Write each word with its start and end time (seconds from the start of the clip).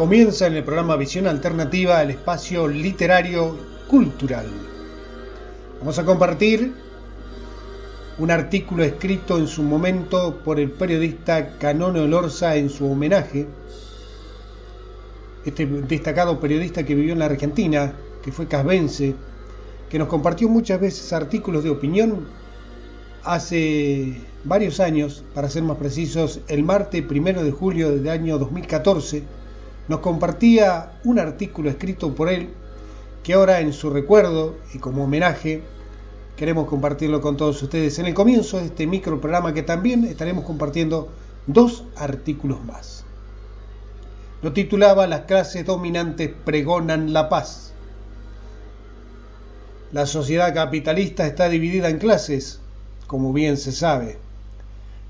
Comienza 0.00 0.46
en 0.46 0.54
el 0.54 0.64
programa 0.64 0.96
Visión 0.96 1.26
Alternativa 1.26 2.02
el 2.02 2.12
espacio 2.12 2.66
literario 2.66 3.54
cultural. 3.86 4.46
Vamos 5.78 5.98
a 5.98 6.06
compartir 6.06 6.72
un 8.16 8.30
artículo 8.30 8.82
escrito 8.82 9.36
en 9.36 9.46
su 9.46 9.62
momento 9.62 10.40
por 10.42 10.58
el 10.58 10.70
periodista 10.70 11.58
Canone 11.58 12.00
Olorza 12.00 12.56
en 12.56 12.70
su 12.70 12.90
homenaje. 12.90 13.46
Este 15.44 15.66
destacado 15.66 16.40
periodista 16.40 16.82
que 16.82 16.94
vivió 16.94 17.12
en 17.12 17.18
la 17.18 17.26
Argentina, 17.26 17.92
que 18.24 18.32
fue 18.32 18.48
casbense, 18.48 19.14
que 19.90 19.98
nos 19.98 20.08
compartió 20.08 20.48
muchas 20.48 20.80
veces 20.80 21.12
artículos 21.12 21.62
de 21.62 21.68
opinión 21.68 22.26
hace 23.22 24.18
varios 24.44 24.80
años, 24.80 25.24
para 25.34 25.50
ser 25.50 25.62
más 25.62 25.76
precisos, 25.76 26.40
el 26.48 26.62
martes 26.62 27.02
primero 27.02 27.44
de 27.44 27.50
julio 27.50 27.90
del 27.90 28.08
año 28.08 28.38
2014 28.38 29.39
nos 29.90 29.98
compartía 29.98 30.92
un 31.02 31.18
artículo 31.18 31.68
escrito 31.68 32.14
por 32.14 32.28
él 32.28 32.50
que 33.24 33.34
ahora 33.34 33.58
en 33.58 33.72
su 33.72 33.90
recuerdo 33.90 34.54
y 34.72 34.78
como 34.78 35.02
homenaje 35.02 35.64
queremos 36.36 36.68
compartirlo 36.68 37.20
con 37.20 37.36
todos 37.36 37.60
ustedes 37.60 37.98
en 37.98 38.06
el 38.06 38.14
comienzo 38.14 38.58
de 38.58 38.66
este 38.66 38.86
micro 38.86 39.20
programa 39.20 39.52
que 39.52 39.64
también 39.64 40.04
estaremos 40.04 40.44
compartiendo 40.44 41.08
dos 41.48 41.82
artículos 41.96 42.64
más. 42.64 43.04
Lo 44.42 44.52
titulaba 44.52 45.08
Las 45.08 45.22
clases 45.22 45.66
dominantes 45.66 46.30
pregonan 46.44 47.12
la 47.12 47.28
paz. 47.28 47.72
La 49.90 50.06
sociedad 50.06 50.54
capitalista 50.54 51.26
está 51.26 51.48
dividida 51.48 51.88
en 51.88 51.98
clases, 51.98 52.60
como 53.08 53.32
bien 53.32 53.56
se 53.56 53.72
sabe. 53.72 54.18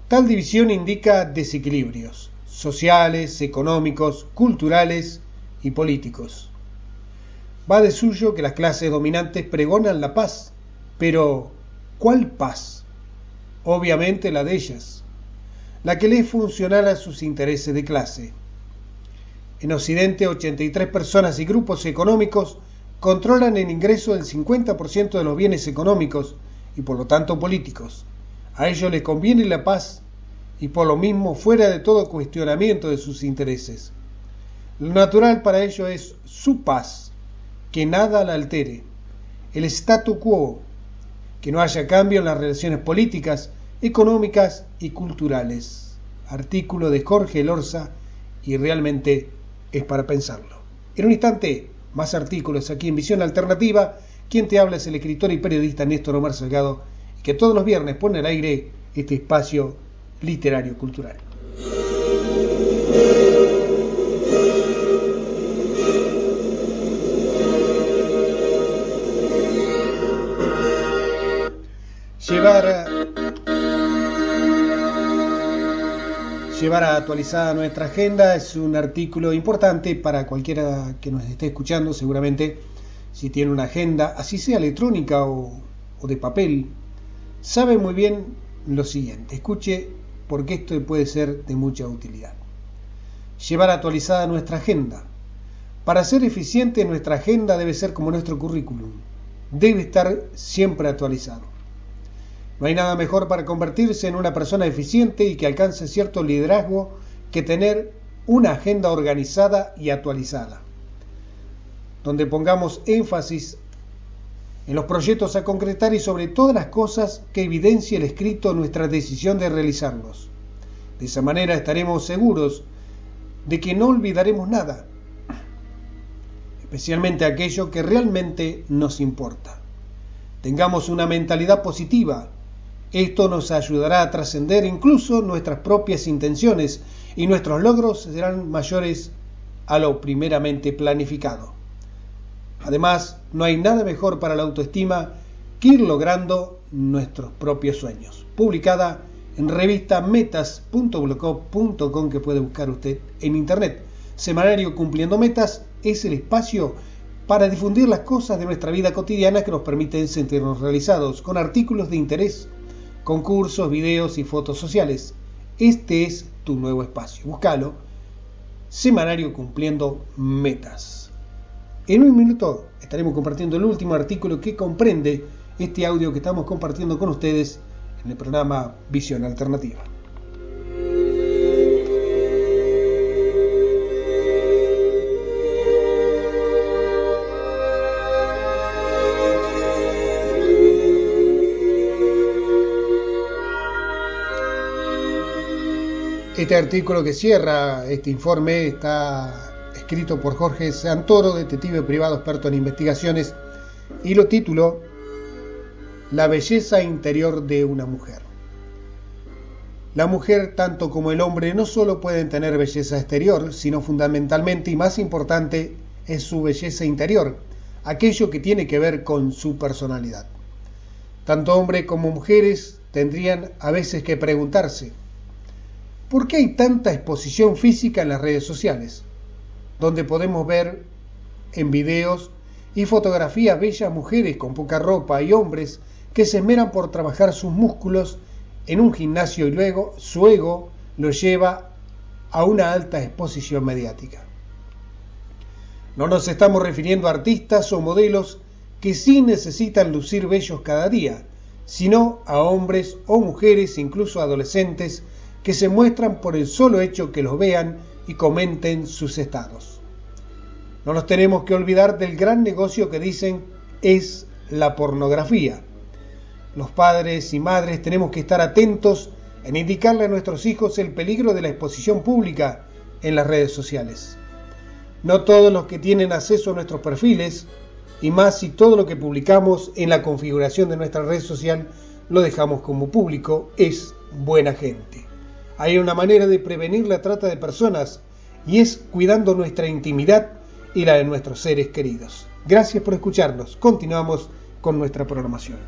Tal 0.08 0.26
división 0.26 0.70
indica 0.70 1.26
desequilibrios 1.26 2.30
sociales, 2.50 3.40
económicos, 3.40 4.26
culturales 4.34 5.20
y 5.62 5.70
políticos. 5.70 6.50
Va 7.70 7.80
de 7.80 7.92
suyo 7.92 8.34
que 8.34 8.42
las 8.42 8.54
clases 8.54 8.90
dominantes 8.90 9.46
pregonan 9.46 10.00
la 10.00 10.14
paz, 10.14 10.52
pero 10.98 11.52
¿cuál 11.98 12.26
paz? 12.26 12.84
Obviamente 13.64 14.32
la 14.32 14.42
de 14.42 14.54
ellas, 14.54 15.04
la 15.84 15.98
que 15.98 16.08
les 16.08 16.28
funcional 16.28 16.88
a 16.88 16.96
sus 16.96 17.22
intereses 17.22 17.72
de 17.72 17.84
clase. 17.84 18.32
En 19.60 19.72
Occidente, 19.72 20.26
83 20.26 20.88
personas 20.88 21.38
y 21.38 21.44
grupos 21.44 21.86
económicos 21.86 22.58
controlan 22.98 23.56
el 23.56 23.70
ingreso 23.70 24.14
del 24.14 24.24
50% 24.24 25.10
de 25.10 25.24
los 25.24 25.36
bienes 25.36 25.68
económicos 25.68 26.34
y 26.76 26.82
por 26.82 26.96
lo 26.96 27.06
tanto 27.06 27.38
políticos. 27.38 28.04
A 28.56 28.68
ellos 28.68 28.90
les 28.90 29.02
conviene 29.02 29.44
la 29.44 29.62
paz 29.62 30.02
y 30.60 30.68
por 30.68 30.86
lo 30.86 30.96
mismo 30.96 31.34
fuera 31.34 31.68
de 31.68 31.80
todo 31.80 32.08
cuestionamiento 32.08 32.90
de 32.90 32.98
sus 32.98 33.22
intereses. 33.22 33.92
Lo 34.78 34.92
natural 34.92 35.42
para 35.42 35.64
ello 35.64 35.86
es 35.86 36.14
su 36.24 36.62
paz, 36.62 37.12
que 37.72 37.86
nada 37.86 38.24
la 38.24 38.34
altere, 38.34 38.84
el 39.54 39.64
statu 39.64 40.18
quo, 40.18 40.60
que 41.40 41.50
no 41.50 41.60
haya 41.60 41.86
cambio 41.86 42.20
en 42.20 42.26
las 42.26 42.38
relaciones 42.38 42.80
políticas, 42.80 43.50
económicas 43.80 44.66
y 44.78 44.90
culturales. 44.90 45.96
Artículo 46.28 46.90
de 46.90 47.02
Jorge 47.02 47.42
Lorza 47.42 47.90
y 48.44 48.56
realmente 48.56 49.30
es 49.72 49.84
para 49.84 50.06
pensarlo. 50.06 50.60
En 50.94 51.06
un 51.06 51.12
instante, 51.12 51.70
más 51.94 52.14
artículos 52.14 52.70
aquí 52.70 52.88
en 52.88 52.96
Visión 52.96 53.22
Alternativa. 53.22 53.98
Quien 54.28 54.46
te 54.46 54.58
habla 54.58 54.76
es 54.76 54.86
el 54.86 54.94
escritor 54.94 55.32
y 55.32 55.38
periodista 55.38 55.84
Néstor 55.84 56.14
Omar 56.14 56.34
Salgado, 56.34 56.82
que 57.22 57.34
todos 57.34 57.54
los 57.54 57.64
viernes 57.64 57.96
pone 57.96 58.20
al 58.20 58.26
aire 58.26 58.70
este 58.94 59.16
espacio 59.16 59.76
literario 60.22 60.76
cultural. 60.76 61.16
Llevar, 72.28 72.86
llevar 76.60 76.84
actualizada 76.84 77.54
nuestra 77.54 77.86
agenda 77.86 78.36
es 78.36 78.54
un 78.54 78.76
artículo 78.76 79.32
importante 79.32 79.96
para 79.96 80.26
cualquiera 80.26 80.94
que 81.00 81.10
nos 81.10 81.24
esté 81.24 81.46
escuchando, 81.46 81.92
seguramente 81.92 82.60
si 83.12 83.30
tiene 83.30 83.50
una 83.50 83.64
agenda, 83.64 84.14
así 84.16 84.38
sea 84.38 84.58
electrónica 84.58 85.24
o, 85.24 85.60
o 86.00 86.06
de 86.06 86.16
papel, 86.16 86.66
sabe 87.40 87.78
muy 87.78 87.94
bien 87.94 88.26
lo 88.66 88.84
siguiente. 88.84 89.34
Escuche 89.34 89.88
porque 90.30 90.54
esto 90.54 90.80
puede 90.86 91.06
ser 91.06 91.44
de 91.44 91.56
mucha 91.56 91.88
utilidad. 91.88 92.34
Llevar 93.48 93.68
actualizada 93.68 94.28
nuestra 94.28 94.58
agenda. 94.58 95.02
Para 95.84 96.04
ser 96.04 96.22
eficiente 96.22 96.84
nuestra 96.84 97.16
agenda 97.16 97.58
debe 97.58 97.74
ser 97.74 97.92
como 97.92 98.12
nuestro 98.12 98.38
currículum. 98.38 98.92
Debe 99.50 99.80
estar 99.80 100.22
siempre 100.34 100.88
actualizado. 100.88 101.42
No 102.60 102.68
hay 102.68 102.76
nada 102.76 102.94
mejor 102.94 103.26
para 103.26 103.44
convertirse 103.44 104.06
en 104.06 104.14
una 104.14 104.32
persona 104.32 104.66
eficiente 104.66 105.24
y 105.24 105.34
que 105.34 105.48
alcance 105.48 105.88
cierto 105.88 106.22
liderazgo 106.22 106.92
que 107.32 107.42
tener 107.42 107.92
una 108.28 108.52
agenda 108.52 108.92
organizada 108.92 109.74
y 109.76 109.90
actualizada, 109.90 110.60
donde 112.04 112.26
pongamos 112.26 112.82
énfasis 112.86 113.58
en 114.70 114.76
los 114.76 114.84
proyectos 114.84 115.34
a 115.34 115.42
concretar 115.42 115.94
y 115.94 115.98
sobre 115.98 116.28
todas 116.28 116.54
las 116.54 116.66
cosas 116.66 117.22
que 117.32 117.42
evidencie 117.42 117.96
el 117.96 118.04
escrito 118.04 118.54
nuestra 118.54 118.86
decisión 118.86 119.36
de 119.36 119.48
realizarlos. 119.48 120.28
De 121.00 121.06
esa 121.06 121.22
manera 121.22 121.54
estaremos 121.54 122.06
seguros 122.06 122.62
de 123.48 123.58
que 123.58 123.74
no 123.74 123.88
olvidaremos 123.88 124.48
nada, 124.48 124.86
especialmente 126.60 127.24
aquello 127.24 127.72
que 127.72 127.82
realmente 127.82 128.64
nos 128.68 129.00
importa. 129.00 129.60
Tengamos 130.40 130.88
una 130.88 131.08
mentalidad 131.08 131.64
positiva. 131.64 132.28
Esto 132.92 133.28
nos 133.28 133.50
ayudará 133.50 134.02
a 134.02 134.12
trascender 134.12 134.64
incluso 134.64 135.20
nuestras 135.20 135.58
propias 135.58 136.06
intenciones 136.06 136.80
y 137.16 137.26
nuestros 137.26 137.60
logros 137.60 138.02
serán 138.02 138.48
mayores 138.48 139.10
a 139.66 139.80
lo 139.80 140.00
primeramente 140.00 140.72
planificado. 140.72 141.59
Además, 142.62 143.16
no 143.32 143.44
hay 143.44 143.56
nada 143.56 143.84
mejor 143.84 144.18
para 144.18 144.34
la 144.34 144.42
autoestima 144.42 145.14
que 145.58 145.68
ir 145.68 145.80
logrando 145.80 146.60
nuestros 146.72 147.30
propios 147.32 147.78
sueños. 147.78 148.26
Publicada 148.36 149.00
en 149.36 149.48
revista 149.48 150.00
metas.blocop.com 150.00 152.10
que 152.10 152.20
puede 152.20 152.40
buscar 152.40 152.70
usted 152.70 152.98
en 153.20 153.36
internet. 153.36 153.82
Semanario 154.16 154.74
Cumpliendo 154.74 155.18
Metas 155.18 155.64
es 155.82 156.04
el 156.04 156.12
espacio 156.12 156.74
para 157.26 157.48
difundir 157.48 157.88
las 157.88 158.00
cosas 158.00 158.38
de 158.38 158.44
nuestra 158.44 158.72
vida 158.72 158.92
cotidiana 158.92 159.42
que 159.42 159.50
nos 159.50 159.62
permiten 159.62 160.08
sentirnos 160.08 160.60
realizados, 160.60 161.22
con 161.22 161.36
artículos 161.36 161.88
de 161.88 161.96
interés, 161.96 162.48
concursos, 163.04 163.70
videos 163.70 164.18
y 164.18 164.24
fotos 164.24 164.58
sociales. 164.58 165.14
Este 165.58 166.04
es 166.04 166.26
tu 166.44 166.56
nuevo 166.56 166.82
espacio. 166.82 167.24
Búscalo. 167.26 167.74
Semanario 168.68 169.32
Cumpliendo 169.32 170.04
Metas. 170.16 171.09
En 171.86 172.02
un 172.02 172.16
minuto 172.16 172.66
estaremos 172.80 173.14
compartiendo 173.14 173.56
el 173.56 173.64
último 173.64 173.94
artículo 173.94 174.40
que 174.40 174.54
comprende 174.54 175.24
este 175.58 175.84
audio 175.86 176.12
que 176.12 176.18
estamos 176.18 176.44
compartiendo 176.44 176.98
con 176.98 177.08
ustedes 177.08 177.58
en 178.04 178.10
el 178.10 178.16
programa 178.16 178.74
Visión 178.90 179.24
Alternativa. 179.24 179.80
Este 196.36 196.56
artículo 196.56 197.04
que 197.04 197.12
cierra 197.12 197.84
este 197.86 198.10
informe 198.10 198.68
está 198.68 199.49
escrito 199.80 200.20
por 200.20 200.36
Jorge 200.36 200.72
Santoro, 200.72 201.34
detective 201.34 201.82
privado 201.82 202.16
experto 202.16 202.48
en 202.48 202.54
investigaciones, 202.54 203.34
y 204.04 204.14
lo 204.14 204.26
tituló 204.26 204.80
La 206.12 206.26
belleza 206.26 206.82
interior 206.82 207.46
de 207.46 207.64
una 207.64 207.86
mujer. 207.86 208.22
La 209.94 210.06
mujer, 210.06 210.54
tanto 210.54 210.90
como 210.90 211.10
el 211.10 211.20
hombre, 211.20 211.52
no 211.54 211.66
solo 211.66 212.00
pueden 212.00 212.28
tener 212.28 212.56
belleza 212.56 212.98
exterior, 212.98 213.52
sino 213.52 213.80
fundamentalmente 213.80 214.70
y 214.70 214.76
más 214.76 214.98
importante 214.98 215.74
es 216.06 216.22
su 216.22 216.42
belleza 216.42 216.84
interior, 216.84 217.36
aquello 217.82 218.30
que 218.30 218.38
tiene 218.38 218.66
que 218.66 218.78
ver 218.78 219.02
con 219.02 219.32
su 219.32 219.58
personalidad. 219.58 220.26
Tanto 221.24 221.54
hombres 221.54 221.86
como 221.86 222.10
mujeres 222.10 222.78
tendrían 222.92 223.50
a 223.58 223.70
veces 223.70 224.02
que 224.02 224.16
preguntarse, 224.16 224.92
¿por 226.08 226.28
qué 226.28 226.36
hay 226.36 226.54
tanta 226.54 226.92
exposición 226.92 227.56
física 227.56 228.02
en 228.02 228.10
las 228.10 228.20
redes 228.20 228.46
sociales? 228.46 229.02
Donde 229.80 230.04
podemos 230.04 230.46
ver 230.46 230.84
en 231.54 231.70
videos 231.70 232.30
y 232.74 232.84
fotografías 232.84 233.58
bellas 233.58 233.92
mujeres 233.92 234.36
con 234.36 234.54
poca 234.54 234.78
ropa 234.78 235.22
y 235.22 235.32
hombres 235.32 235.80
que 236.12 236.24
se 236.24 236.38
esmeran 236.38 236.70
por 236.70 236.90
trabajar 236.90 237.32
sus 237.32 237.50
músculos 237.50 238.18
en 238.66 238.80
un 238.80 238.92
gimnasio 238.92 239.46
y 239.46 239.50
luego 239.50 239.94
su 239.96 240.28
ego 240.28 240.70
lo 240.96 241.10
lleva 241.10 241.70
a 242.30 242.44
una 242.44 242.72
alta 242.72 243.02
exposición 243.02 243.64
mediática. 243.64 244.24
No 245.96 246.06
nos 246.06 246.28
estamos 246.28 246.62
refiriendo 246.62 247.08
a 247.08 247.10
artistas 247.10 247.72
o 247.72 247.80
modelos 247.80 248.38
que 248.80 248.94
sí 248.94 249.22
necesitan 249.22 249.92
lucir 249.92 250.28
bellos 250.28 250.60
cada 250.60 250.88
día, 250.88 251.26
sino 251.66 252.20
a 252.26 252.38
hombres 252.38 252.96
o 253.06 253.20
mujeres, 253.20 253.78
incluso 253.78 254.20
adolescentes, 254.20 255.02
que 255.42 255.54
se 255.54 255.68
muestran 255.68 256.20
por 256.20 256.36
el 256.36 256.46
solo 256.46 256.80
hecho 256.80 257.12
que 257.12 257.22
los 257.22 257.38
vean 257.38 257.78
y 258.10 258.14
comenten 258.14 258.88
sus 258.88 259.18
estados. 259.18 259.80
No 260.84 260.92
nos 260.92 261.06
tenemos 261.06 261.44
que 261.44 261.54
olvidar 261.54 261.96
del 261.96 262.16
gran 262.16 262.42
negocio 262.42 262.90
que 262.90 262.98
dicen 262.98 263.44
es 263.82 264.26
la 264.50 264.74
pornografía. 264.74 265.60
Los 266.56 266.72
padres 266.72 267.32
y 267.34 267.38
madres 267.38 267.82
tenemos 267.82 268.10
que 268.10 268.18
estar 268.18 268.40
atentos 268.40 269.10
en 269.44 269.54
indicarle 269.54 270.06
a 270.06 270.08
nuestros 270.08 270.44
hijos 270.44 270.80
el 270.80 270.90
peligro 270.90 271.34
de 271.34 271.42
la 271.42 271.50
exposición 271.50 272.02
pública 272.02 272.66
en 273.00 273.14
las 273.14 273.28
redes 273.28 273.52
sociales. 273.52 274.16
No 275.04 275.22
todos 275.22 275.52
los 275.52 275.66
que 275.66 275.78
tienen 275.78 276.12
acceso 276.12 276.50
a 276.50 276.54
nuestros 276.54 276.80
perfiles, 276.80 277.46
y 278.02 278.10
más 278.10 278.40
si 278.40 278.48
todo 278.48 278.74
lo 278.74 278.86
que 278.86 278.96
publicamos 278.96 279.70
en 279.76 279.88
la 279.88 280.02
configuración 280.02 280.68
de 280.68 280.76
nuestra 280.76 281.04
red 281.04 281.20
social 281.20 281.68
lo 282.08 282.22
dejamos 282.22 282.62
como 282.62 282.88
público, 282.88 283.52
es 283.56 283.94
buena 284.10 284.52
gente. 284.52 285.09
Hay 285.60 285.76
una 285.76 285.92
manera 285.92 286.26
de 286.26 286.38
prevenir 286.38 286.88
la 286.88 287.02
trata 287.02 287.26
de 287.26 287.36
personas 287.36 288.00
y 288.46 288.60
es 288.60 288.82
cuidando 288.90 289.34
nuestra 289.34 289.68
intimidad 289.68 290.30
y 290.74 290.86
la 290.86 290.94
de 290.94 291.04
nuestros 291.04 291.38
seres 291.40 291.68
queridos. 291.68 292.26
Gracias 292.46 292.82
por 292.82 292.94
escucharnos. 292.94 293.58
Continuamos 293.58 294.30
con 294.62 294.78
nuestra 294.78 295.06
programación. 295.06 295.58